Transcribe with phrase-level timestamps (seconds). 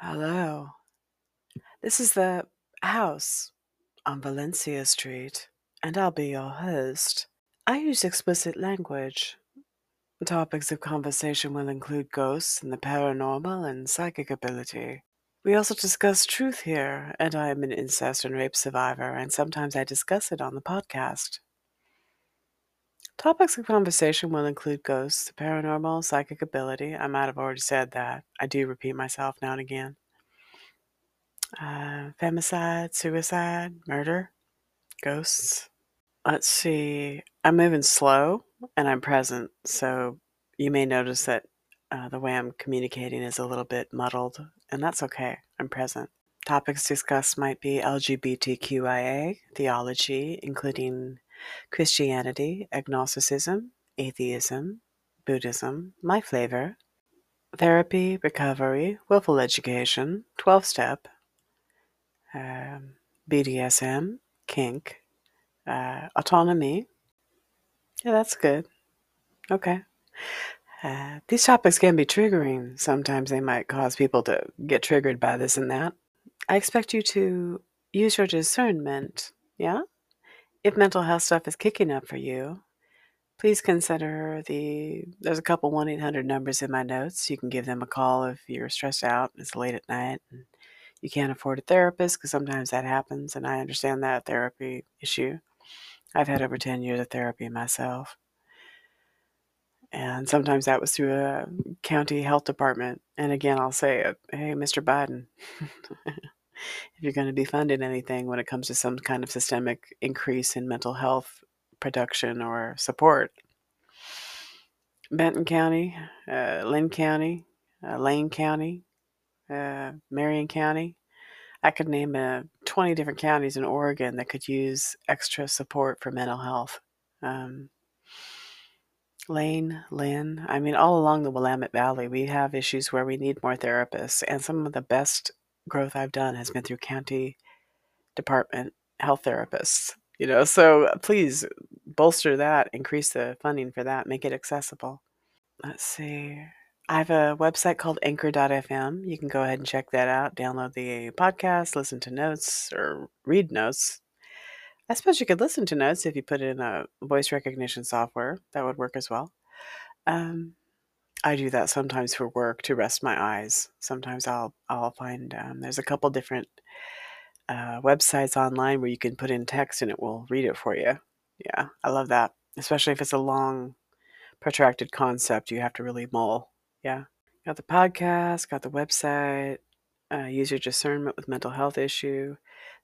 [0.00, 0.68] Hello.
[1.82, 2.46] This is the
[2.82, 3.50] house
[4.06, 5.48] on Valencia Street,
[5.82, 7.26] and I'll be your host.
[7.66, 9.36] I use explicit language.
[10.24, 15.02] Topics of conversation will include ghosts and the paranormal and psychic ability.
[15.44, 19.74] We also discuss truth here, and I am an incest and rape survivor, and sometimes
[19.74, 21.40] I discuss it on the podcast.
[23.18, 26.94] Topics of conversation will include ghosts, paranormal, psychic ability.
[26.94, 28.22] I might have already said that.
[28.38, 29.96] I do repeat myself now and again.
[31.60, 34.30] Uh, femicide, suicide, murder,
[35.02, 35.68] ghosts.
[36.24, 37.22] Let's see.
[37.42, 38.44] I'm moving slow
[38.76, 40.20] and I'm present, so
[40.56, 41.42] you may notice that
[41.90, 45.38] uh, the way I'm communicating is a little bit muddled, and that's okay.
[45.58, 46.10] I'm present.
[46.46, 51.18] Topics discussed might be LGBTQIA, theology, including
[51.70, 54.80] Christianity, agnosticism, atheism,
[55.24, 56.76] Buddhism, my flavor,
[57.56, 61.08] therapy, recovery, willful education, 12 step,
[62.34, 62.94] um,
[63.30, 65.02] BDSM, kink,
[65.66, 66.86] uh, autonomy.
[68.04, 68.66] Yeah, that's good.
[69.50, 69.82] Okay.
[70.82, 72.78] Uh, these topics can be triggering.
[72.78, 75.92] Sometimes they might cause people to get triggered by this and that.
[76.48, 77.60] I expect you to
[77.92, 79.82] use your discernment, yeah?
[80.64, 82.60] If mental health stuff is kicking up for you,
[83.38, 87.30] please consider the there's a couple 1-800 numbers in my notes.
[87.30, 90.44] You can give them a call if you're stressed out, it's late at night and
[91.00, 95.38] you can't afford a therapist because sometimes that happens and I understand that therapy issue.
[96.14, 98.16] I've had over 10 years of therapy myself.
[99.92, 101.46] And sometimes that was through a
[101.82, 103.00] county health department.
[103.16, 104.82] And again, I'll say, hey, Mr.
[104.82, 105.26] Biden,
[106.96, 109.96] if you're going to be funding anything when it comes to some kind of systemic
[110.00, 111.40] increase in mental health
[111.80, 113.32] production or support,
[115.10, 115.96] Benton County,
[116.30, 117.46] uh, Linn County,
[117.86, 118.84] uh, Lane County,
[119.50, 120.96] uh, Marion County,
[121.62, 126.12] I could name uh, 20 different counties in Oregon that could use extra support for
[126.12, 126.80] mental health.
[127.22, 127.70] Um,
[129.28, 133.42] Lane, Linn, I mean, all along the Willamette Valley, we have issues where we need
[133.42, 134.22] more therapists.
[134.26, 135.32] And some of the best
[135.68, 137.36] growth I've done has been through county
[138.16, 139.92] department health therapists.
[140.18, 141.46] You know, so please
[141.86, 145.02] bolster that, increase the funding for that, make it accessible.
[145.62, 146.42] Let's see.
[146.88, 149.06] I have a website called anchor.fm.
[149.06, 153.10] You can go ahead and check that out, download the podcast, listen to notes, or
[153.26, 154.00] read notes.
[154.88, 158.38] I suppose you could listen to notes if you put in a voice recognition software.
[158.54, 159.32] That would work as well.
[160.06, 160.54] Um,
[161.24, 163.68] I do that sometimes for work to rest my eyes.
[163.80, 166.48] Sometimes I'll I'll find um, there's a couple different
[167.48, 170.76] uh, websites online where you can put in text and it will read it for
[170.76, 170.98] you.
[171.44, 173.74] Yeah, I love that, especially if it's a long,
[174.40, 176.50] protracted concept you have to really mull.
[176.82, 177.04] Yeah.
[177.46, 179.58] Got the podcast, got the website,
[180.12, 182.36] uh, use your discernment with mental health issue.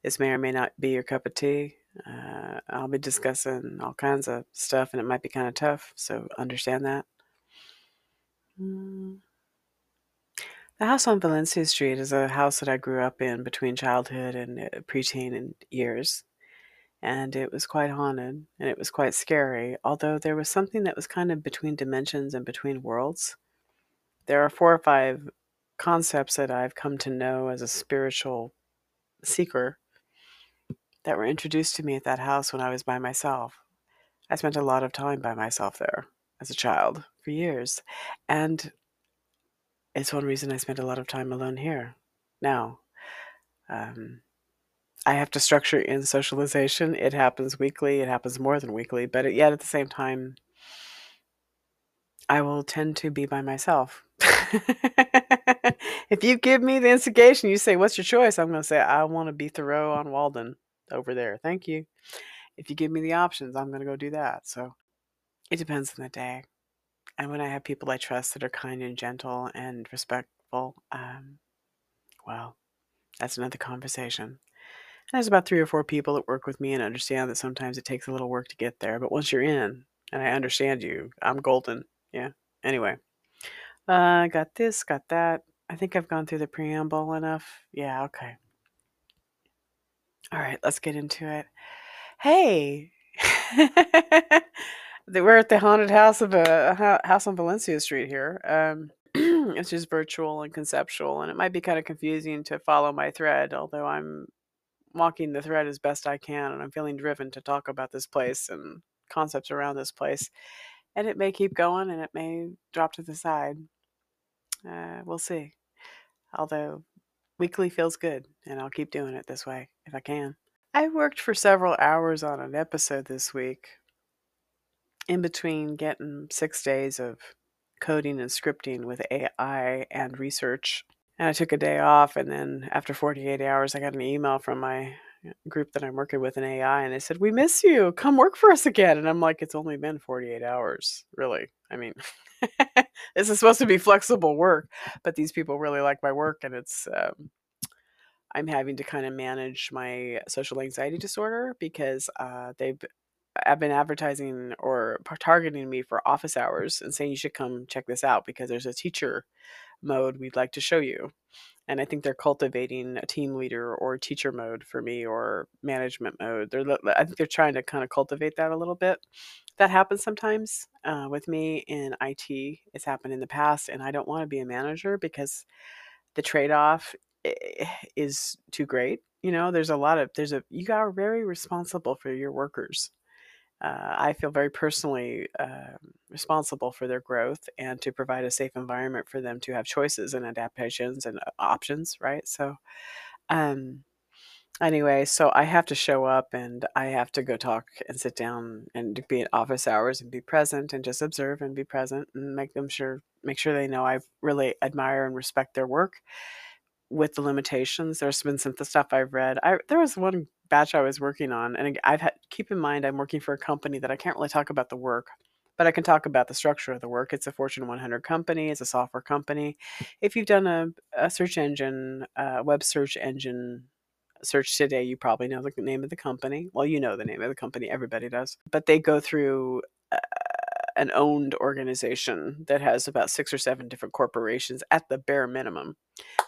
[0.03, 1.75] This may or may not be your cup of tea.
[2.07, 5.93] Uh, I'll be discussing all kinds of stuff and it might be kind of tough,
[5.95, 7.05] so understand that.
[8.61, 9.19] Mm.
[10.79, 14.35] The house on Valencia Street is a house that I grew up in between childhood
[14.35, 16.25] and uh, preteen years.
[17.03, 20.97] And it was quite haunted and it was quite scary, although there was something that
[20.97, 23.37] was kind of between dimensions and between worlds
[24.27, 25.29] there are four or five
[25.79, 28.55] concepts that I've come to know as a spiritual
[29.23, 29.79] seeker
[31.05, 33.59] that were introduced to me at that house when I was by myself.
[34.31, 36.07] I spent a lot of time by myself there
[36.41, 37.83] as a child for years.
[38.29, 38.73] And
[39.95, 41.97] it's one reason I spend a lot of time alone here
[42.43, 42.81] now.
[43.69, 44.21] Um,
[45.07, 46.95] I have to structure in socialization.
[46.95, 50.37] It happens weekly, it happens more than weekly, but yet at the same time,
[52.29, 54.05] I will tend to be by myself.
[56.11, 58.39] if you give me the instigation, you say, What's your choice?
[58.39, 60.57] I'm going to say, I want to be Thoreau on Walden
[60.91, 61.39] over there.
[61.43, 61.85] Thank you.
[62.57, 64.47] If you give me the options, I'm going to go do that.
[64.47, 64.75] So
[65.51, 66.45] it depends on the day.
[67.19, 71.39] And when I have people I trust that are kind and gentle and respectful, um,
[72.27, 72.57] well,
[73.21, 74.25] that's another conversation.
[74.27, 74.39] And
[75.13, 77.85] there's about three or four people that work with me and understand that sometimes it
[77.85, 78.99] takes a little work to get there.
[78.99, 81.85] But once you're in and I understand you, I'm golden.
[82.13, 82.31] Yeah.
[82.65, 82.97] Anyway,
[83.89, 85.43] uh, got this, got that.
[85.69, 87.47] I think I've gone through the preamble enough.
[87.73, 88.37] Yeah, okay.
[90.33, 91.47] All right, let's get into it.
[92.21, 92.91] Hey,
[95.07, 98.41] we're at the haunted house of a house on Valencia Street here.
[98.45, 102.93] Um, it's just virtual and conceptual, and it might be kind of confusing to follow
[102.93, 104.27] my thread, although I'm
[104.95, 108.07] walking the thread as best I can, and I'm feeling driven to talk about this
[108.07, 108.81] place and
[109.11, 110.31] concepts around this place
[110.97, 113.57] and it may keep going and it may drop to the side.
[114.69, 115.55] Uh, we'll see.
[116.37, 116.83] Although
[117.39, 120.37] weekly feels good, and I'll keep doing it this way if I can.
[120.73, 123.69] I worked for several hours on an episode this week
[125.09, 127.19] in between getting six days of
[127.81, 130.85] coding and scripting with AI and research.
[131.19, 134.39] And I took a day off, and then after 48 hours, I got an email
[134.39, 134.95] from my
[135.49, 137.93] group that I'm working with in AI, and they said, "We miss you.
[137.93, 141.51] Come work for us again." And I'm like, "It's only been 48 hours, really.
[141.71, 141.95] I mean,
[143.17, 144.69] this is supposed to be flexible work,
[145.03, 147.31] but these people really like my work, and it's um,
[148.35, 152.83] I'm having to kind of manage my social anxiety disorder because uh, they've
[153.45, 157.87] I've been advertising or targeting me for office hours and saying you should come check
[157.87, 159.25] this out because there's a teacher
[159.83, 161.11] mode we'd like to show you.
[161.69, 166.17] And I think they're cultivating a team leader or teacher mode for me or management
[166.21, 166.51] mode.
[166.51, 166.65] They're
[166.97, 168.99] I think they're trying to kind of cultivate that a little bit.
[169.59, 172.59] That happens sometimes uh, with me in IT.
[172.75, 175.47] It's happened in the past, and I don't want to be a manager because
[176.15, 176.95] the trade off
[177.97, 179.01] is too great.
[179.23, 182.91] You know, there's a lot of there's a you are very responsible for your workers
[183.61, 185.77] uh, I feel very personally uh,
[186.11, 190.15] responsible for their growth and to provide a safe environment for them to have choices
[190.15, 192.27] and adaptations and uh, options, right?
[192.29, 192.57] So,
[193.31, 193.85] um,
[194.61, 198.17] anyway, so I have to show up and I have to go talk and sit
[198.17, 202.09] down and be at office hours and be present and just observe and be present
[202.15, 205.95] and make them sure make sure they know I really admire and respect their work
[206.91, 207.99] with the limitations.
[207.99, 209.39] There's been some the stuff I've read.
[209.43, 212.85] I there was one batch I was working on, and I've had keep in mind
[212.85, 215.09] I'm working for a company that I can't really talk about the work,
[215.59, 217.13] but I can talk about the structure of the work.
[217.13, 218.51] It's a Fortune 100 company.
[218.51, 219.57] It's a software company.
[220.01, 223.65] If you've done a, a search engine, uh, web search engine
[224.23, 226.51] search today, you probably know the name of the company.
[226.53, 227.69] Well, you know the name of the company.
[227.69, 228.39] Everybody does.
[228.49, 229.63] But they go through.
[229.91, 229.99] Uh,
[230.77, 235.77] an owned organization that has about six or seven different corporations at the bare minimum.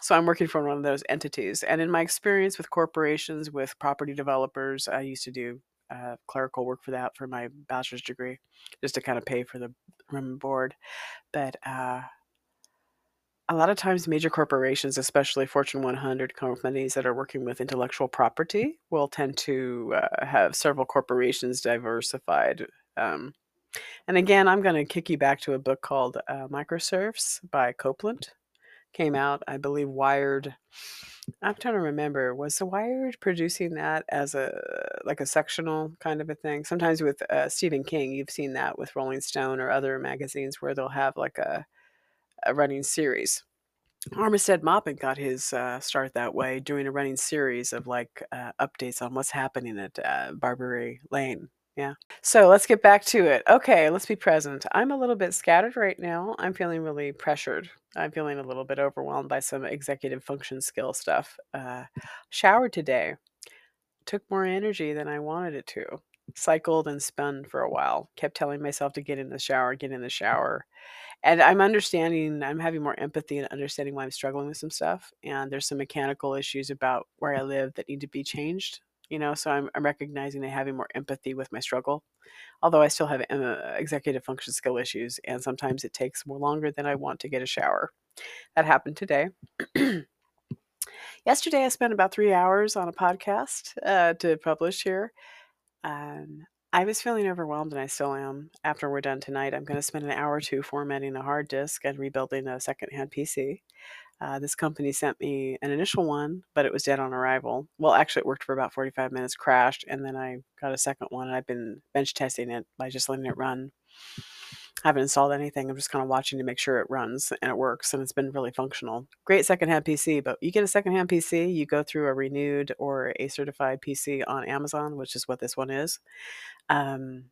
[0.01, 1.63] So I'm working for one of those entities.
[1.63, 5.59] And in my experience with corporations, with property developers, I used to do
[5.93, 8.39] uh, clerical work for that for my bachelor's degree,
[8.81, 9.73] just to kind of pay for the
[10.11, 10.75] room and board.
[11.31, 12.01] But uh,
[13.49, 18.07] a lot of times, major corporations, especially Fortune 100 companies that are working with intellectual
[18.07, 22.65] property, will tend to uh, have several corporations diversified.
[22.97, 23.33] Um,
[24.07, 27.73] and again, I'm going to kick you back to a book called uh, Microserfs by
[27.73, 28.29] Coupland.
[28.93, 30.55] Came out, I believe, Wired.
[31.41, 32.33] I'm trying to remember.
[32.33, 34.51] Was the Wired producing that as a
[35.03, 36.63] like a sectional kind of a thing?
[36.63, 40.73] Sometimes with uh, Stephen King, you've seen that with Rolling Stone or other magazines where
[40.73, 41.65] they'll have like a,
[42.45, 43.43] a running series.
[44.13, 48.51] Armistead Maupin got his uh, start that way, doing a running series of like uh,
[48.59, 51.93] updates on what's happening at uh, Barbary Lane yeah.
[52.23, 53.43] So let's get back to it.
[53.47, 54.65] Okay, let's be present.
[54.71, 56.35] I'm a little bit scattered right now.
[56.39, 57.69] I'm feeling really pressured.
[57.95, 61.37] I'm feeling a little bit overwhelmed by some executive function skill stuff.
[61.53, 61.83] Uh,
[62.31, 63.13] showered today.
[64.07, 65.85] Took more energy than I wanted it to.
[66.35, 68.09] Cycled and spun for a while.
[68.15, 70.65] Kept telling myself to get in the shower, get in the shower.
[71.21, 75.11] And I'm understanding, I'm having more empathy and understanding why I'm struggling with some stuff.
[75.23, 79.19] And there's some mechanical issues about where I live that need to be changed you
[79.19, 82.03] know so i'm, I'm recognizing and having more empathy with my struggle
[82.61, 86.71] although i still have uh, executive function skill issues and sometimes it takes more longer
[86.71, 87.91] than i want to get a shower.
[88.55, 89.29] That happened today.
[91.25, 95.13] Yesterday i spent about three hours on a podcast uh, to publish here
[95.83, 98.49] um, i was feeling overwhelmed and i still am.
[98.63, 101.47] After we're done tonight i'm going to spend an hour or two formatting a hard
[101.47, 103.61] disk and rebuilding a secondhand pc
[104.19, 107.67] uh, this company sent me an initial one, but it was dead on arrival.
[107.77, 111.07] Well, actually, it worked for about 45 minutes, crashed, and then I got a second
[111.11, 113.71] one, and I've been bench testing it by just letting it run.
[114.83, 115.69] I haven't installed anything.
[115.69, 118.11] I'm just kind of watching to make sure it runs and it works, and it's
[118.11, 119.07] been really functional.
[119.25, 123.13] Great secondhand PC, but you get a secondhand PC, you go through a renewed or
[123.19, 125.99] a certified PC on Amazon, which is what this one is.
[126.69, 127.25] Um,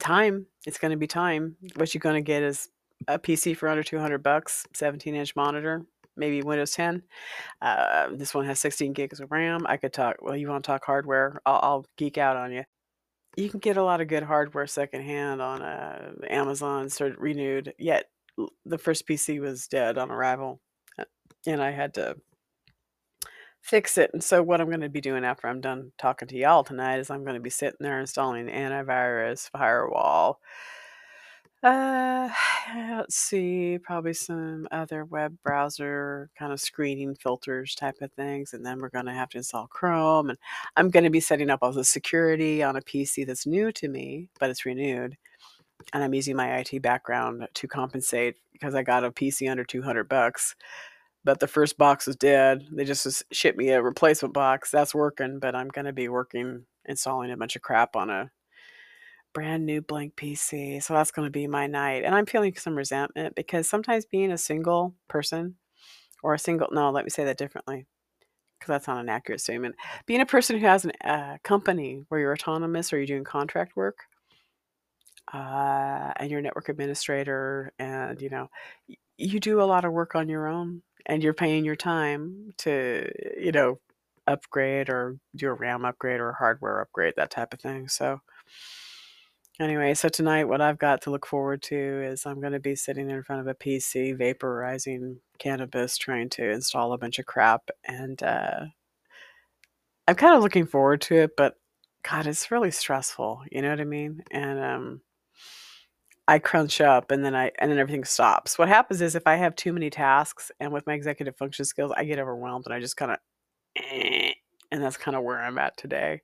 [0.00, 1.56] time, it's going to be time.
[1.76, 2.68] What you're going to get is
[3.08, 5.84] a PC for under 200 bucks, 17 inch monitor,
[6.16, 7.02] maybe Windows 10.
[7.62, 9.66] Uh, this one has 16 gigs of RAM.
[9.66, 11.40] I could talk, well, you want to talk hardware?
[11.46, 12.64] I'll, I'll, geek out on you.
[13.36, 17.72] You can get a lot of good hardware secondhand on uh, Amazon, sort of renewed.
[17.78, 18.06] Yet
[18.64, 20.60] the first PC was dead on arrival,
[20.98, 21.04] uh,
[21.46, 22.16] and I had to
[23.62, 24.10] fix it.
[24.12, 26.98] And so, what I'm going to be doing after I'm done talking to y'all tonight
[26.98, 30.40] is I'm going to be sitting there installing antivirus, firewall,
[31.62, 32.30] uh,
[33.00, 38.52] let's see, probably some other web browser kind of screening filters type of things.
[38.52, 40.28] And then we're going to have to install Chrome.
[40.28, 40.38] And
[40.76, 43.88] I'm going to be setting up all the security on a PC that's new to
[43.88, 45.16] me, but it's renewed.
[45.94, 50.06] And I'm using my IT background to compensate because I got a PC under 200
[50.08, 50.54] bucks.
[51.24, 52.66] but the first box is dead.
[52.72, 54.70] They just shipped me a replacement box.
[54.70, 58.30] That's working, but I'm going to be working installing a bunch of crap on a
[59.32, 60.82] brand new blank PC.
[60.82, 62.04] So that's going to be my night.
[62.04, 65.56] And I'm feeling some resentment because sometimes being a single person
[66.22, 67.86] or a single, no, let me say that differently
[68.58, 69.74] because that's not an accurate statement.
[70.06, 73.74] Being a person who has a uh, company where you're autonomous or you're doing contract
[73.74, 74.00] work,
[75.32, 78.50] uh, and you're a network administrator, and you know,
[79.16, 83.10] you do a lot of work on your own, and you're paying your time to,
[83.38, 83.78] you know,
[84.26, 87.88] upgrade or do a RAM upgrade or hardware upgrade, that type of thing.
[87.88, 88.20] So,
[89.60, 92.74] anyway, so tonight, what I've got to look forward to is I'm going to be
[92.74, 97.70] sitting in front of a PC, vaporizing cannabis, trying to install a bunch of crap,
[97.84, 98.66] and uh,
[100.08, 101.54] I'm kind of looking forward to it, but
[102.02, 103.42] God, it's really stressful.
[103.52, 104.22] You know what I mean?
[104.30, 105.00] And um,
[106.28, 108.58] I crunch up and then I and then everything stops.
[108.58, 111.92] What happens is if I have too many tasks and with my executive function skills,
[111.96, 113.18] I get overwhelmed and I just kind of
[113.76, 114.29] eh,
[114.72, 116.22] and that's kind of where I'm at today.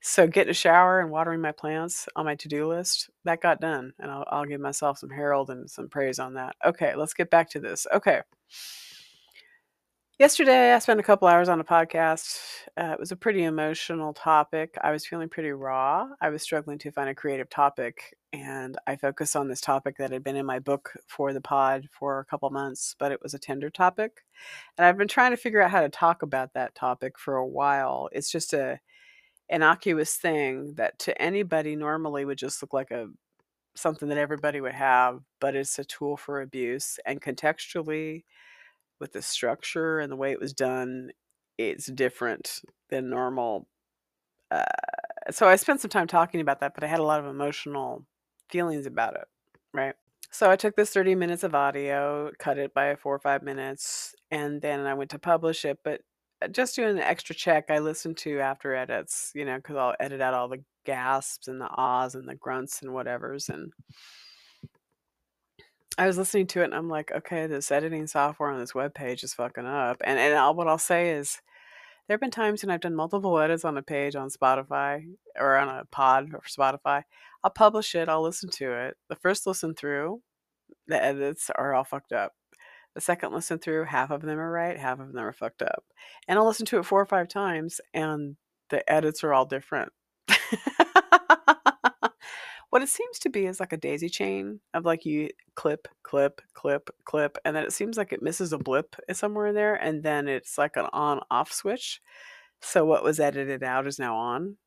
[0.00, 3.92] So getting a shower and watering my plants on my to-do list, that got done.
[3.98, 6.56] And I'll, I'll give myself some herald and some praise on that.
[6.64, 7.86] Okay, let's get back to this.
[7.92, 8.20] Okay.
[10.18, 12.38] Yesterday, I spent a couple hours on a podcast.
[12.74, 14.74] Uh, it was a pretty emotional topic.
[14.82, 16.08] I was feeling pretty raw.
[16.22, 20.12] I was struggling to find a creative topic, and I focused on this topic that
[20.12, 23.34] had been in my book for the pod for a couple months, but it was
[23.34, 24.24] a tender topic.
[24.78, 27.46] And I've been trying to figure out how to talk about that topic for a
[27.46, 28.08] while.
[28.10, 28.80] It's just a
[29.50, 33.08] innocuous thing that to anybody normally would just look like a
[33.74, 38.24] something that everybody would have, but it's a tool for abuse and contextually
[39.00, 41.10] with the structure and the way it was done,
[41.58, 42.60] it's different
[42.90, 43.68] than normal.
[44.50, 44.64] Uh,
[45.30, 48.04] so I spent some time talking about that, but I had a lot of emotional
[48.48, 49.26] feelings about it,
[49.74, 49.94] right?
[50.30, 54.14] So I took this 30 minutes of audio, cut it by four or five minutes,
[54.30, 55.78] and then I went to publish it.
[55.82, 56.02] But
[56.42, 59.94] uh, just doing an extra check, I listened to after edits, you know, because I'll
[59.98, 63.48] edit out all the gasps and the ahs and the grunts and whatevers.
[63.48, 63.72] And
[65.98, 68.94] I was listening to it and I'm like, okay, this editing software on this web
[68.94, 69.96] page is fucking up.
[70.04, 71.40] And and I'll, what I'll say is,
[72.06, 75.56] there have been times when I've done multiple edits on a page on Spotify or
[75.56, 77.02] on a pod or Spotify.
[77.42, 78.96] I'll publish it, I'll listen to it.
[79.08, 80.22] The first listen through,
[80.86, 82.32] the edits are all fucked up.
[82.94, 85.84] The second listen through, half of them are right, half of them are fucked up.
[86.28, 88.36] And I'll listen to it four or five times and
[88.70, 89.92] the edits are all different.
[92.76, 96.42] What it seems to be is like a daisy chain of like you clip, clip,
[96.52, 100.02] clip, clip, and then it seems like it misses a blip somewhere in there, and
[100.02, 102.02] then it's like an on off switch.
[102.60, 104.58] So what was edited out is now on,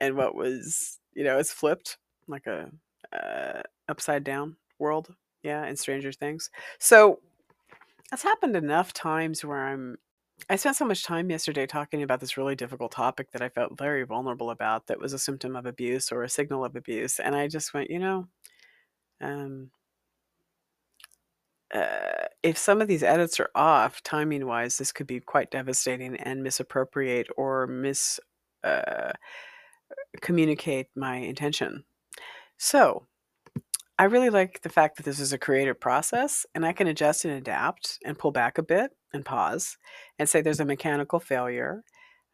[0.00, 2.70] and what was, you know, it's flipped like a
[3.12, 5.12] uh, upside down world.
[5.42, 6.50] Yeah, in Stranger Things.
[6.78, 7.18] So
[8.12, 9.96] that's happened enough times where I'm
[10.48, 13.78] I spent so much time yesterday talking about this really difficult topic that I felt
[13.78, 17.18] very vulnerable about that was a symptom of abuse or a signal of abuse.
[17.18, 18.28] And I just went, you know,
[19.20, 19.70] um,
[21.74, 26.16] uh, if some of these edits are off timing wise, this could be quite devastating
[26.16, 28.20] and misappropriate or mis
[28.62, 29.12] uh,
[30.20, 31.84] communicate my intention.
[32.56, 33.06] So
[33.98, 37.24] I really like the fact that this is a creative process and I can adjust
[37.24, 39.78] and adapt and pull back a bit and pause
[40.20, 41.84] and say there's a mechanical failure.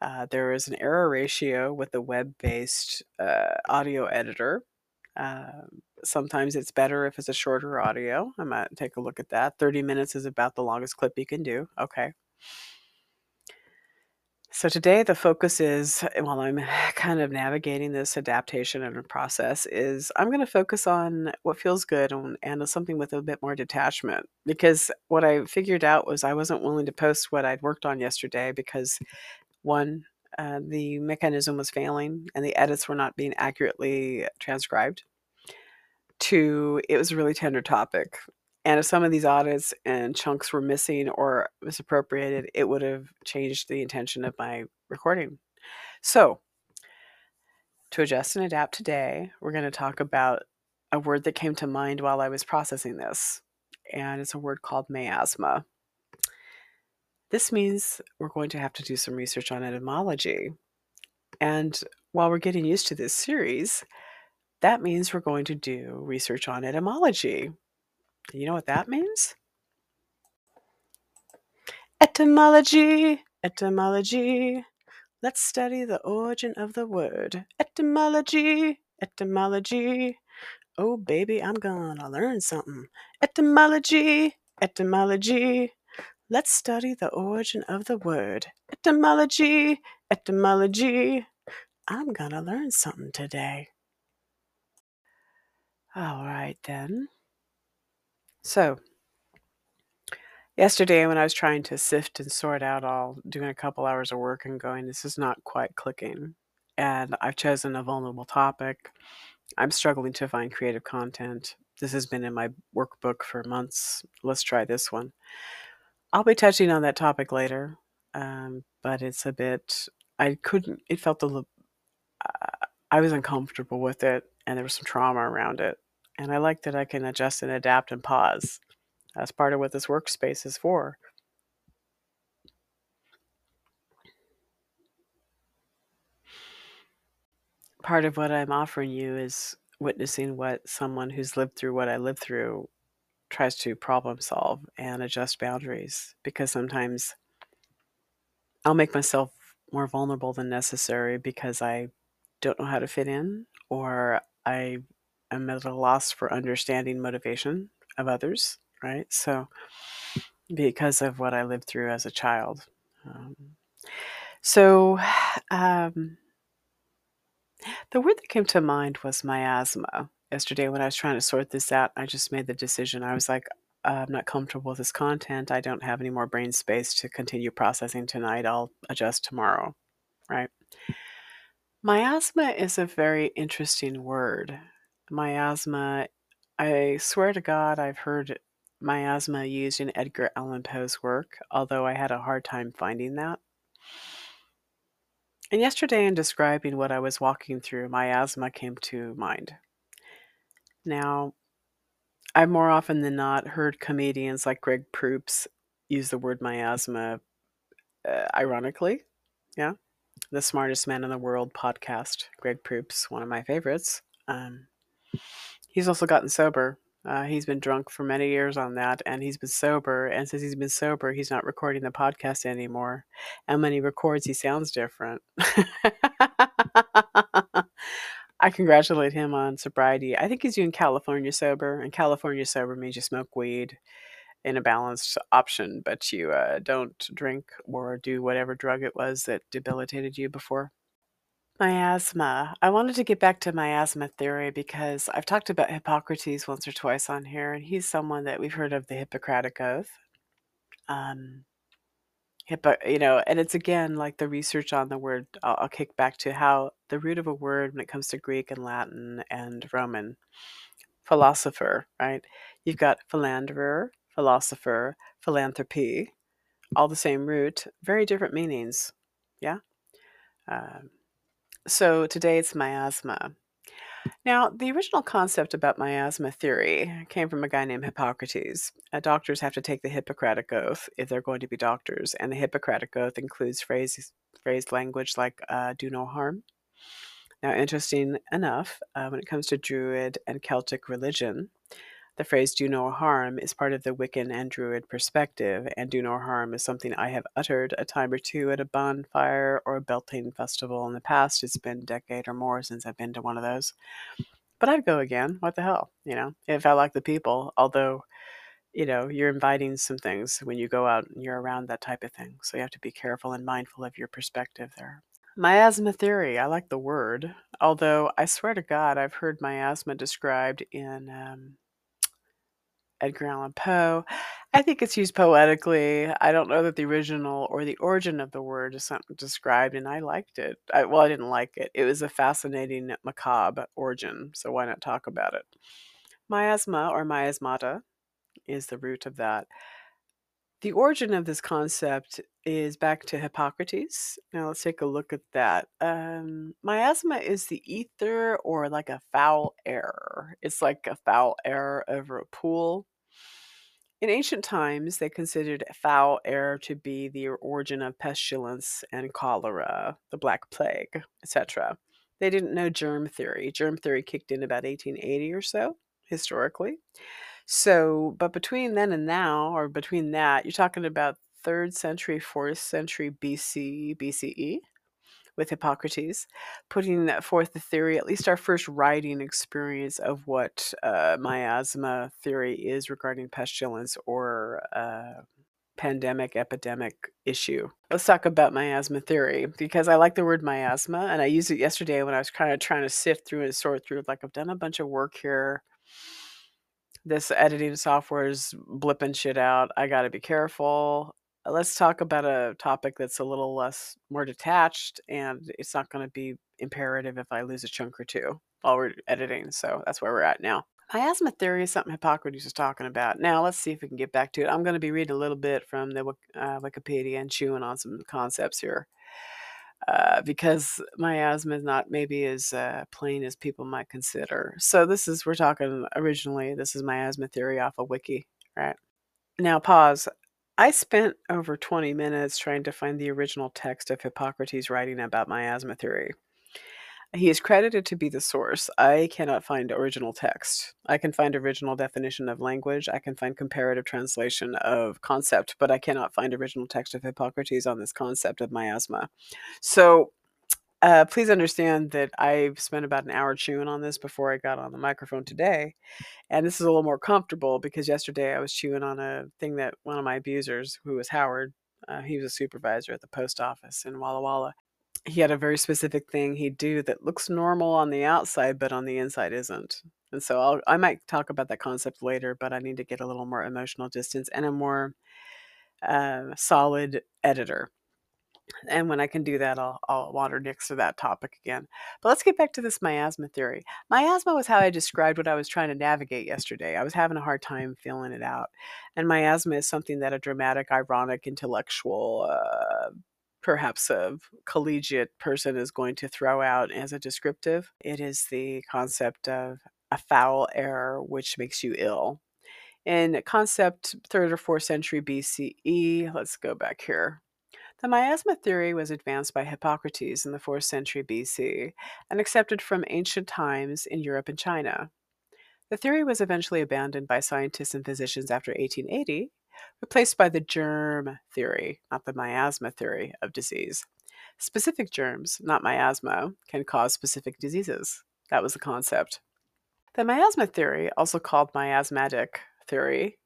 [0.02, 4.64] Uh, there is an error ratio with the web based uh, audio editor.
[5.16, 5.62] Uh,
[6.04, 8.32] sometimes it's better if it's a shorter audio.
[8.38, 9.58] I might take a look at that.
[9.58, 11.68] 30 minutes is about the longest clip you can do.
[11.80, 12.12] Okay.
[14.54, 16.60] So today the focus is while I'm
[16.94, 21.86] kind of navigating this adaptation and process is I'm going to focus on what feels
[21.86, 26.22] good and, and something with a bit more detachment because what I figured out was
[26.22, 28.98] I wasn't willing to post what I'd worked on yesterday because
[29.62, 30.04] one
[30.38, 35.04] uh, the mechanism was failing and the edits were not being accurately transcribed.
[36.18, 38.18] Two, it was a really tender topic
[38.64, 43.06] and if some of these audits and chunks were missing or misappropriated, it would have
[43.24, 45.38] changed the intention of my recording.
[46.00, 46.40] So,
[47.90, 50.44] to adjust and adapt today, we're going to talk about
[50.92, 53.42] a word that came to mind while I was processing this,
[53.92, 55.64] and it's a word called miasma.
[57.30, 60.50] This means we're going to have to do some research on etymology.
[61.40, 61.78] And
[62.12, 63.84] while we're getting used to this series,
[64.60, 67.50] that means we're going to do research on etymology.
[68.32, 69.34] You know what that means?
[72.00, 74.64] Etymology, etymology.
[75.22, 77.46] Let's study the origin of the word.
[77.60, 80.18] Etymology, etymology.
[80.78, 82.86] Oh, baby, I'm gonna learn something.
[83.22, 85.72] Etymology, etymology.
[86.30, 88.46] let's study the origin of the word.
[88.72, 91.26] Etymology, etymology.
[91.88, 93.68] I'm gonna learn something today.
[95.96, 97.08] All right, then.
[98.42, 98.78] So,
[100.56, 104.10] yesterday when I was trying to sift and sort out all, doing a couple hours
[104.12, 106.34] of work and going, this is not quite clicking.
[106.76, 108.90] And I've chosen a vulnerable topic.
[109.58, 111.56] I'm struggling to find creative content.
[111.80, 114.02] This has been in my workbook for months.
[114.22, 115.12] Let's try this one.
[116.12, 117.78] I'll be touching on that topic later,
[118.14, 119.86] um, but it's a bit,
[120.18, 121.48] I couldn't, it felt a little,
[122.90, 125.78] I was uncomfortable with it and there was some trauma around it.
[126.22, 128.60] And I like that I can adjust and adapt and pause.
[129.16, 130.96] That's part of what this workspace is for.
[137.82, 141.96] Part of what I'm offering you is witnessing what someone who's lived through what I
[141.96, 142.68] lived through
[143.28, 147.16] tries to problem solve and adjust boundaries because sometimes
[148.64, 149.32] I'll make myself
[149.72, 151.88] more vulnerable than necessary because I
[152.40, 154.78] don't know how to fit in or I
[155.34, 159.06] am at a loss for understanding motivation of others, right?
[159.10, 159.48] So,
[160.54, 162.66] because of what I lived through as a child.
[163.06, 163.36] Um,
[164.42, 164.98] so,
[165.50, 166.18] um,
[167.92, 170.10] the word that came to mind was miasma.
[170.30, 173.02] Yesterday, when I was trying to sort this out, I just made the decision.
[173.02, 173.46] I was like,
[173.84, 175.50] I'm not comfortable with this content.
[175.50, 178.46] I don't have any more brain space to continue processing tonight.
[178.46, 179.74] I'll adjust tomorrow,
[180.30, 180.48] right?
[181.82, 184.58] Miasma is a very interesting word.
[185.12, 186.08] Miasma,
[186.58, 188.38] I swear to God, I've heard
[188.80, 193.38] miasma used in Edgar Allan Poe's work, although I had a hard time finding that.
[195.50, 199.52] And yesterday, in describing what I was walking through, miasma came to mind.
[200.82, 201.34] Now,
[202.34, 205.46] I've more often than not heard comedians like Greg Proops
[205.90, 207.20] use the word miasma
[208.08, 209.02] uh, ironically.
[209.58, 209.72] Yeah.
[210.30, 214.00] The Smartest Man in the World podcast, Greg Proops, one of my favorites.
[214.26, 214.68] Um,
[215.68, 216.78] he's also gotten sober.
[217.04, 220.06] Uh, he's been drunk for many years on that, and he's been sober.
[220.06, 223.04] And since he's been sober, he's not recording the podcast anymore.
[223.48, 225.20] And when he records, he sounds different.
[228.40, 230.16] I congratulate him on sobriety.
[230.16, 233.78] I think he's doing California sober, and California sober means you smoke weed
[234.44, 239.24] in a balanced option, but you uh, don't drink or do whatever drug it was
[239.24, 240.72] that debilitated you before.
[241.62, 242.56] Miasma.
[242.60, 246.72] I wanted to get back to miasma theory because I've talked about Hippocrates once or
[246.72, 249.88] twice on here, and he's someone that we've heard of the Hippocratic Oath.
[250.88, 251.44] Um,
[252.46, 255.28] Hippo, you know, and it's again like the research on the word.
[255.44, 258.18] I'll, I'll kick back to how the root of a word when it comes to
[258.18, 260.16] Greek and Latin and Roman,
[261.04, 262.24] philosopher, right?
[262.64, 266.12] You've got philanderer, philosopher, philanthropy,
[266.74, 268.92] all the same root, very different meanings.
[269.40, 269.58] Yeah.
[270.48, 270.90] Um,
[271.66, 273.32] so today it's miasma.
[274.24, 278.72] Now, the original concept about miasma theory came from a guy named Hippocrates.
[278.92, 282.32] Uh, doctors have to take the Hippocratic Oath if they're going to be doctors, and
[282.32, 286.42] the Hippocratic Oath includes phrases, phrased language like uh, do no harm.
[287.42, 291.50] Now, interesting enough, uh, when it comes to Druid and Celtic religion,
[292.16, 296.02] the phrase do no harm is part of the Wiccan and Druid perspective, and do
[296.02, 299.76] no harm is something I have uttered a time or two at a bonfire or
[299.76, 301.42] a Beltane festival in the past.
[301.42, 303.72] It's been a decade or more since I've been to one of those.
[304.58, 305.38] But I'd go again.
[305.40, 305.90] What the hell?
[306.04, 308.04] You know, if I like the people, although,
[308.74, 312.04] you know, you're inviting some things when you go out and you're around that type
[312.04, 312.36] of thing.
[312.42, 315.02] So you have to be careful and mindful of your perspective there.
[315.36, 316.38] Miasma theory.
[316.38, 321.56] I like the word, although I swear to God, I've heard miasma described in um,
[323.02, 324.04] Edgar Allan Poe.
[324.54, 326.06] I think it's used poetically.
[326.06, 329.88] I don't know that the original or the origin of the word is described, and
[329.88, 330.56] I liked it.
[330.72, 331.70] I, well, I didn't like it.
[331.74, 335.44] It was a fascinating macabre origin, so why not talk about it?
[336.28, 337.82] Miasma or miasmata
[338.46, 339.48] is the root of that.
[340.62, 344.16] The origin of this concept is back to Hippocrates.
[344.32, 345.66] Now let's take a look at that.
[345.80, 350.36] Um, miasma is the ether or like a foul air.
[350.40, 352.86] It's like a foul air over a pool.
[354.02, 359.96] In ancient times, they considered foul air to be the origin of pestilence and cholera,
[360.10, 361.78] the Black Plague, etc.
[362.18, 363.52] They didn't know germ theory.
[363.52, 366.78] Germ theory kicked in about 1880 or so, historically.
[367.46, 372.58] So, but between then and now, or between that, you're talking about third century, fourth
[372.58, 374.58] century BC, BCE
[375.36, 376.26] with Hippocrates,
[376.68, 382.54] putting forth the theory, at least our first writing experience of what uh, miasma theory
[382.54, 385.22] is regarding pestilence or uh,
[385.76, 387.68] pandemic epidemic issue.
[387.90, 391.58] Let's talk about miasma theory because I like the word miasma and I used it
[391.58, 394.02] yesterday when I was kind of trying to sift through and sort through.
[394.06, 395.62] Like, I've done a bunch of work here.
[397.04, 399.70] This editing software is blipping shit out.
[399.76, 401.16] I got to be careful.
[401.44, 406.06] Let's talk about a topic that's a little less more detached and it's not going
[406.06, 409.50] to be imperative if I lose a chunk or two while we're editing.
[409.50, 410.64] So that's where we're at now.
[410.94, 413.18] Miasma theory is something Hippocrates was talking about.
[413.18, 414.48] Now, let's see if we can get back to it.
[414.48, 416.04] I'm going to be reading a little bit from the
[416.36, 418.86] uh, Wikipedia and chewing on some concepts here.
[419.88, 424.54] Uh, because miasma is not maybe as uh, plain as people might consider.
[424.58, 426.54] So this is we're talking originally.
[426.54, 428.76] This is miasma theory off a of wiki, right?
[429.40, 430.06] Now pause.
[430.58, 435.28] I spent over 20 minutes trying to find the original text of Hippocrates writing about
[435.28, 436.12] miasma theory.
[437.14, 438.70] He is credited to be the source.
[438.78, 440.74] I cannot find original text.
[440.86, 442.88] I can find original definition of language.
[442.88, 447.66] I can find comparative translation of concept, but I cannot find original text of Hippocrates
[447.66, 449.10] on this concept of miasma.
[449.60, 450.12] So
[450.82, 454.58] uh, please understand that I've spent about an hour chewing on this before I got
[454.58, 455.74] on the microphone today.
[456.30, 459.56] And this is a little more comfortable because yesterday I was chewing on a thing
[459.56, 461.54] that one of my abusers, who was Howard,
[461.88, 464.54] uh, he was a supervisor at the post office in Walla Walla
[465.04, 468.72] he had a very specific thing he'd do that looks normal on the outside, but
[468.72, 469.82] on the inside isn't.
[470.12, 473.00] And so I'll, I might talk about that concept later, but I need to get
[473.00, 474.94] a little more emotional distance and a more
[475.86, 477.70] uh, solid editor.
[478.68, 481.68] And when I can do that, I'll, I'll next to that topic again.
[482.02, 483.64] But let's get back to this miasma theory.
[483.90, 486.76] Miasma was how I described what I was trying to navigate yesterday.
[486.76, 488.50] I was having a hard time feeling it out.
[488.96, 492.90] And miasma is something that a dramatic, ironic, intellectual, uh,
[493.42, 497.72] perhaps a collegiate person is going to throw out as a descriptive.
[497.80, 499.58] It is the concept of
[499.90, 502.20] a foul error which makes you ill.
[502.84, 507.20] In concept 3rd or 4th century BCE, let's go back here.
[507.82, 511.72] The miasma theory was advanced by Hippocrates in the 4th century BC
[512.08, 514.90] and accepted from ancient times in Europe and China.
[515.68, 519.32] The theory was eventually abandoned by scientists and physicians after 1880
[519.80, 523.84] replaced by the germ theory, not the miasma theory of disease.
[524.38, 528.04] Specific germs, not miasma, can cause specific diseases.
[528.30, 529.20] That was the concept.
[529.94, 533.18] The miasma theory, also called miasmatic theory,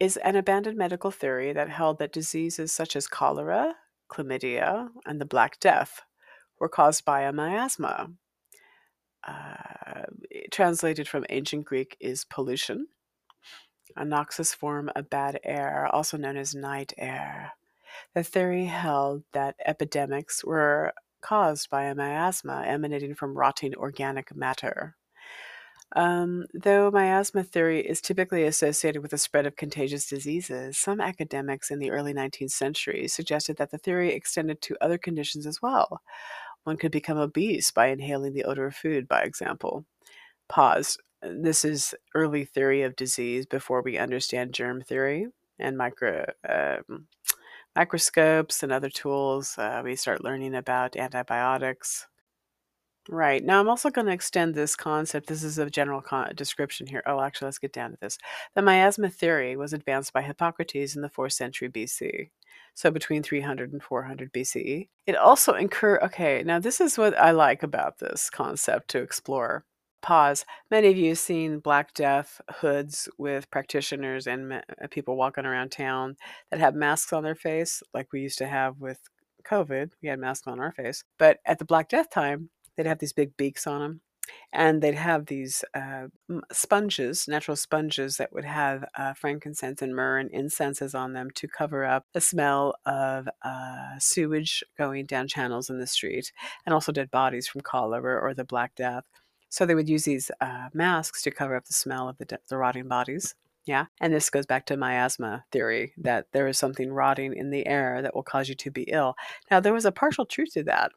[0.00, 3.74] is an abandoned medical theory that held that diseases such as cholera,
[4.10, 6.02] chlamydia, and the Black Death
[6.58, 8.10] were caused by a miasma.
[9.26, 10.04] Uh,
[10.50, 12.86] translated from ancient Greek is pollution,
[13.96, 17.52] a noxious form of bad air, also known as night air.
[18.14, 24.96] The theory held that epidemics were caused by a miasma emanating from rotting organic matter.
[25.96, 31.70] Um, though miasma theory is typically associated with the spread of contagious diseases, some academics
[31.70, 36.02] in the early 19th century suggested that the theory extended to other conditions as well.
[36.64, 39.86] One could become obese by inhaling the odor of food, by example.
[40.48, 45.26] Pause this is early theory of disease before we understand germ theory
[45.58, 47.06] and micro um,
[47.74, 49.56] microscopes and other tools.
[49.58, 52.06] Uh, we start learning about antibiotics.
[53.10, 53.42] Right.
[53.42, 55.28] Now, I'm also going to extend this concept.
[55.28, 57.02] This is a general con- description here.
[57.06, 58.18] Oh, actually, let's get down to this.
[58.54, 62.28] The miasma theory was advanced by Hippocrates in the 4th century BC.
[62.74, 64.88] So between 300 and 400 BCE.
[65.06, 65.98] It also incur.
[66.02, 69.64] Okay, now this is what I like about this concept to explore
[70.02, 70.44] pause.
[70.70, 75.70] Many of you have seen Black Death hoods with practitioners and uh, people walking around
[75.70, 76.16] town
[76.50, 79.00] that have masks on their face, like we used to have with
[79.44, 79.90] COVID.
[80.02, 81.04] We had masks on our face.
[81.18, 84.00] But at the Black Death time, they'd have these big beaks on them.
[84.52, 86.08] And they'd have these uh,
[86.52, 91.48] sponges, natural sponges that would have uh, frankincense and myrrh and incenses on them to
[91.48, 96.30] cover up the smell of uh, sewage going down channels in the street
[96.66, 99.04] and also dead bodies from cholera or the Black Death.
[99.48, 102.58] So they would use these uh, masks to cover up the smell of the, the
[102.58, 103.34] rotting bodies.
[103.64, 103.86] Yeah.
[104.00, 108.02] And this goes back to miasma theory that there is something rotting in the air
[108.02, 109.14] that will cause you to be ill.
[109.50, 110.92] Now, there was a partial truth to that,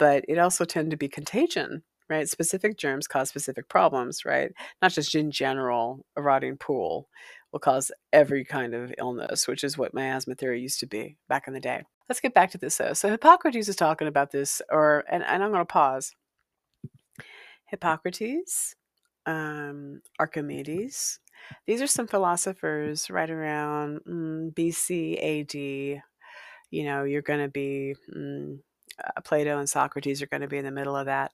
[0.00, 2.26] but it also tended to be contagion, right?
[2.26, 4.50] Specific germs cause specific problems, right?
[4.80, 7.06] Not just in general, a rotting pool
[7.52, 11.46] will cause every kind of illness, which is what miasma theory used to be back
[11.46, 11.84] in the day.
[12.08, 12.94] Let's get back to this though.
[12.94, 16.14] So Hippocrates is talking about this, or and, and I'm going to pause
[17.66, 18.74] Hippocrates,
[19.26, 21.20] um, Archimedes.
[21.66, 26.02] These are some philosophers right around mm, BC AD.
[26.70, 28.60] You know, you're going to be mm,
[29.04, 31.32] uh, Plato and Socrates are going to be in the middle of that.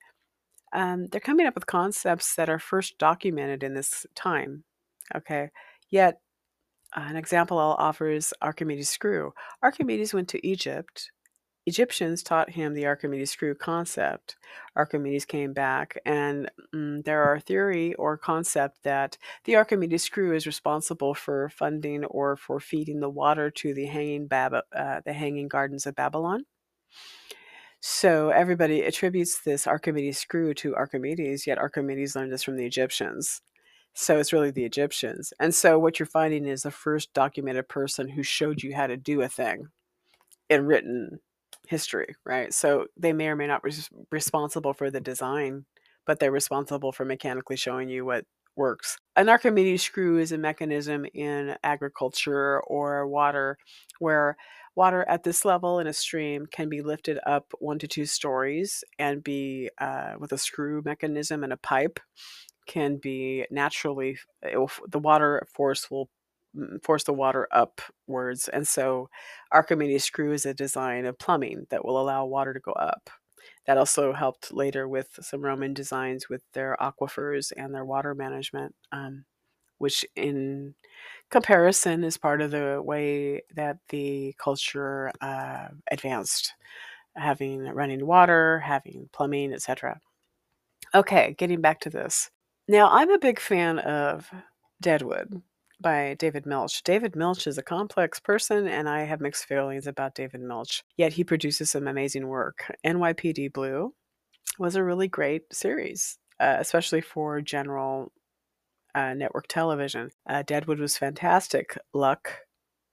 [0.72, 4.64] Um, they're coming up with concepts that are first documented in this time.
[5.16, 5.50] Okay,
[5.90, 6.20] yet
[6.94, 9.33] An example I'll offer is Archimedes' screw.
[9.62, 11.11] Archimedes went to Egypt.
[11.66, 14.37] Egyptians taught him the Archimedes screw concept.
[14.76, 20.35] Archimedes came back, and mm, there are a theory or concept that the Archimedes screw
[20.35, 25.12] is responsible for funding or for feeding the water to the hanging Bab- uh, the
[25.12, 26.46] hanging gardens of Babylon.
[27.88, 33.42] So everybody attributes this Archimedes screw to Archimedes, yet Archimedes learned this from the Egyptians.
[33.94, 35.33] So it's really the Egyptians.
[35.38, 38.96] And so what you're finding is the first documented person who showed you how to
[38.96, 39.68] do a thing
[40.51, 41.20] in written
[41.68, 42.53] history, right?
[42.53, 43.70] So they may or may not be
[44.11, 45.64] responsible for the design,
[46.07, 48.25] but they're responsible for mechanically showing you what
[48.57, 48.99] works.
[49.14, 53.59] An Archimedes screw is a mechanism in agriculture or water
[54.01, 54.37] where
[54.77, 58.85] water at this level in a stream can be lifted up one to two stories
[58.99, 61.99] and be uh, with a screw mechanism and a pipe
[62.67, 64.19] can be naturally
[64.55, 66.11] will, the water force will
[66.57, 68.49] mm, force the water upwards.
[68.49, 69.09] And so
[69.51, 73.09] archimedes screw is a design of plumbing that will allow water to go up.
[73.67, 78.75] That also helped later with some roman designs with their aquifers and their water management
[78.93, 79.25] um,
[79.79, 80.75] which in
[81.31, 86.55] comparison is part of the way that the culture uh, advanced,
[87.15, 90.01] having running water, having plumbing, etc.
[90.95, 92.31] Okay, getting back to this.
[92.69, 94.31] Now, I'm a big fan of
[94.81, 95.43] Deadwood
[95.81, 96.83] by David Milch.
[96.83, 101.12] David Milch is a complex person, and I have mixed feelings about David Milch, yet
[101.12, 102.71] he produces some amazing work.
[102.85, 103.95] NYPD Blue
[104.59, 108.12] was a really great series, uh, especially for general
[108.96, 110.11] uh, network television.
[110.28, 111.78] Uh, Deadwood was fantastic.
[111.92, 112.32] Luck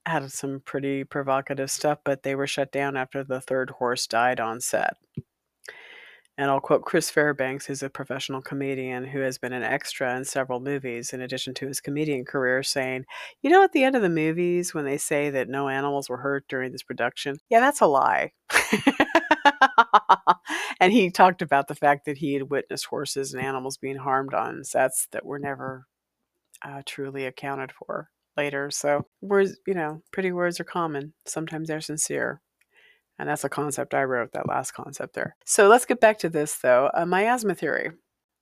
[0.05, 4.41] had some pretty provocative stuff, but they were shut down after the third horse died
[4.41, 4.97] on set.
[6.37, 10.25] And I'll quote Chris Fairbanks, who's a professional comedian who has been an extra in
[10.25, 13.05] several movies in addition to his comedian career, saying,
[13.41, 16.17] You know, at the end of the movies, when they say that no animals were
[16.17, 18.31] hurt during this production, yeah, that's a lie.
[20.79, 24.33] and he talked about the fact that he had witnessed horses and animals being harmed
[24.33, 25.85] on sets that were never
[26.63, 28.71] uh, truly accounted for later.
[28.71, 31.13] So words, you know, pretty words are common.
[31.25, 32.41] Sometimes they're sincere.
[33.19, 35.35] And that's a concept I wrote, that last concept there.
[35.45, 36.89] So let's get back to this though.
[36.93, 37.91] Uh, miasma theory.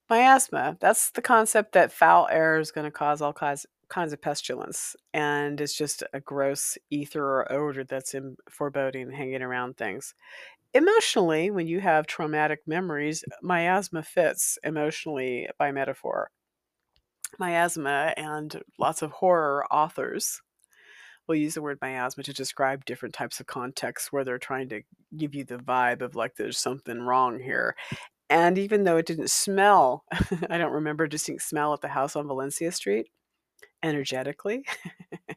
[0.09, 4.21] Miasma, that's the concept that foul air is going to cause all kinds, kinds of
[4.21, 4.95] pestilence.
[5.13, 10.13] And it's just a gross ether or odor that's in foreboding hanging around things.
[10.73, 16.31] Emotionally, when you have traumatic memories, miasma fits emotionally by metaphor
[17.39, 20.41] miasma and lots of horror authors
[21.27, 24.81] will use the word miasma to describe different types of contexts where they're trying to
[25.15, 27.75] give you the vibe of like there's something wrong here.
[28.29, 30.05] And even though it didn't smell,
[30.49, 33.07] I don't remember distinct smell at the house on Valencia Street
[33.83, 34.63] energetically.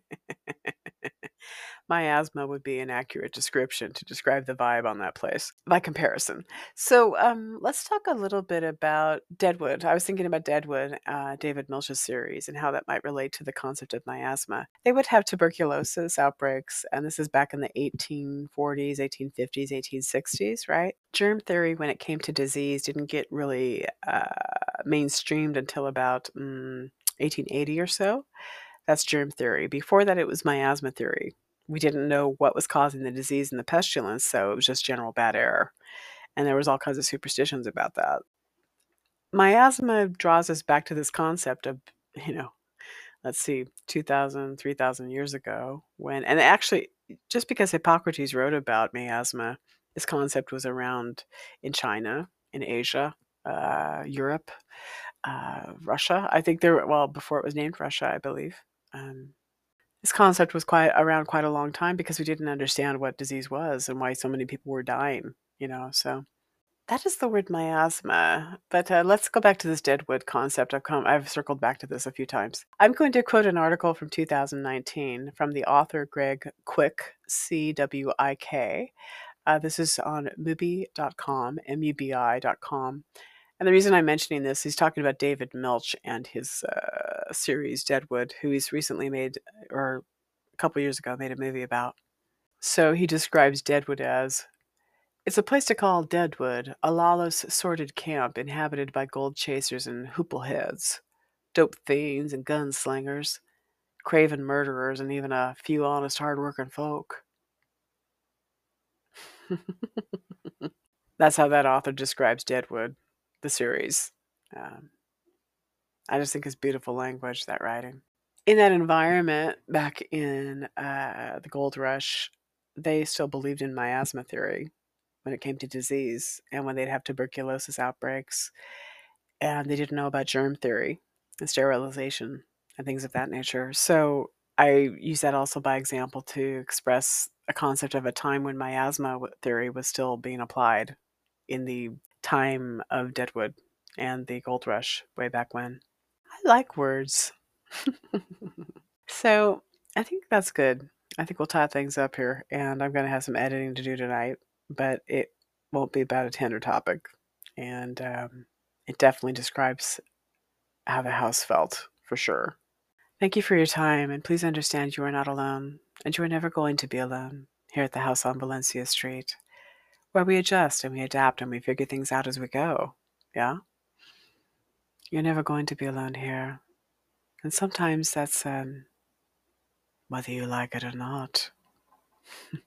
[1.88, 6.44] miasma would be an accurate description to describe the vibe on that place by comparison.
[6.74, 9.84] So um, let's talk a little bit about Deadwood.
[9.84, 13.44] I was thinking about Deadwood, uh, David Milch's series, and how that might relate to
[13.44, 14.66] the concept of miasma.
[14.84, 20.94] They would have tuberculosis outbreaks, and this is back in the 1840s, 1850s, 1860s, right?
[21.12, 24.24] Germ theory, when it came to disease, didn't get really uh,
[24.86, 28.24] mainstreamed until about mm, 1880 or so.
[28.86, 29.66] That's germ theory.
[29.66, 31.34] Before that, it was miasma theory
[31.68, 34.84] we didn't know what was causing the disease and the pestilence, so it was just
[34.84, 35.72] general bad air.
[36.36, 38.22] And there was all kinds of superstitions about that.
[39.32, 41.80] Miasma draws us back to this concept of,
[42.26, 42.50] you know,
[43.24, 46.88] let's see, 2,000, 3,000 years ago, when, and actually,
[47.28, 49.58] just because Hippocrates wrote about miasma,
[49.94, 51.24] this concept was around
[51.62, 54.50] in China, in Asia, uh, Europe,
[55.24, 56.28] uh, Russia.
[56.30, 58.56] I think there, were well, before it was named Russia, I believe.
[58.92, 59.30] Um,
[60.04, 63.50] this concept was quite around quite a long time because we didn't understand what disease
[63.50, 65.88] was and why so many people were dying, you know.
[65.92, 66.26] So
[66.88, 68.58] that is the word miasma.
[68.70, 70.74] But uh, let's go back to this deadwood concept.
[70.74, 72.66] I've come, I've circled back to this a few times.
[72.78, 78.12] I'm going to quote an article from 2019 from the author Greg Cwik, C W
[78.18, 78.92] I K.
[79.46, 83.04] Uh, this is on mubi.com, M U B I.com.
[83.64, 87.82] And the reason I'm mentioning this, he's talking about David Milch and his uh, series
[87.82, 89.38] Deadwood, who he's recently made,
[89.70, 90.02] or
[90.52, 91.94] a couple years ago, made a movie about.
[92.60, 94.44] So he describes Deadwood as
[95.24, 100.08] it's a place to call Deadwood, a lawless, sordid camp inhabited by gold chasers and
[100.08, 101.00] hoopleheads,
[101.54, 103.40] dope fiends and gunslingers,
[104.04, 107.22] craven murderers, and even a few honest, hard-working folk.
[111.18, 112.96] That's how that author describes Deadwood
[113.44, 114.10] the series.
[114.56, 114.90] Um,
[116.08, 118.02] I just think it's beautiful language, that writing.
[118.46, 122.30] in that environment back in uh, the gold rush,
[122.76, 124.70] they still believed in miasma theory
[125.22, 128.50] when it came to disease and when they'd have tuberculosis outbreaks.
[129.40, 131.00] And they didn't know about germ theory
[131.40, 132.44] and sterilization
[132.76, 133.72] and things of that nature.
[133.72, 138.58] So I use that also by example to express a concept of a time when
[138.58, 140.96] miasma theory was still being applied
[141.48, 141.90] in the
[142.24, 143.54] time of Deadwood
[143.96, 145.80] and the gold rush way back when.
[146.28, 147.32] I like words.
[149.08, 149.62] so
[149.94, 150.88] I think that's good.
[151.18, 153.82] I think we'll tie things up here, and I'm going to have some editing to
[153.82, 155.32] do tonight, but it
[155.72, 157.06] won't be about a tender topic.
[157.56, 158.46] And um,
[158.88, 160.00] it definitely describes
[160.86, 162.56] how the house felt for sure.
[163.20, 166.28] Thank you for your time, and please understand you are not alone, and you are
[166.28, 169.36] never going to be alone here at the house on Valencia Street,
[170.14, 172.94] where we adjust and we adapt and we figure things out as we go.
[173.34, 173.56] Yeah?
[175.10, 176.60] You're never going to be alone here.
[177.42, 178.84] And sometimes that's um,
[180.06, 181.50] whether you like it or not.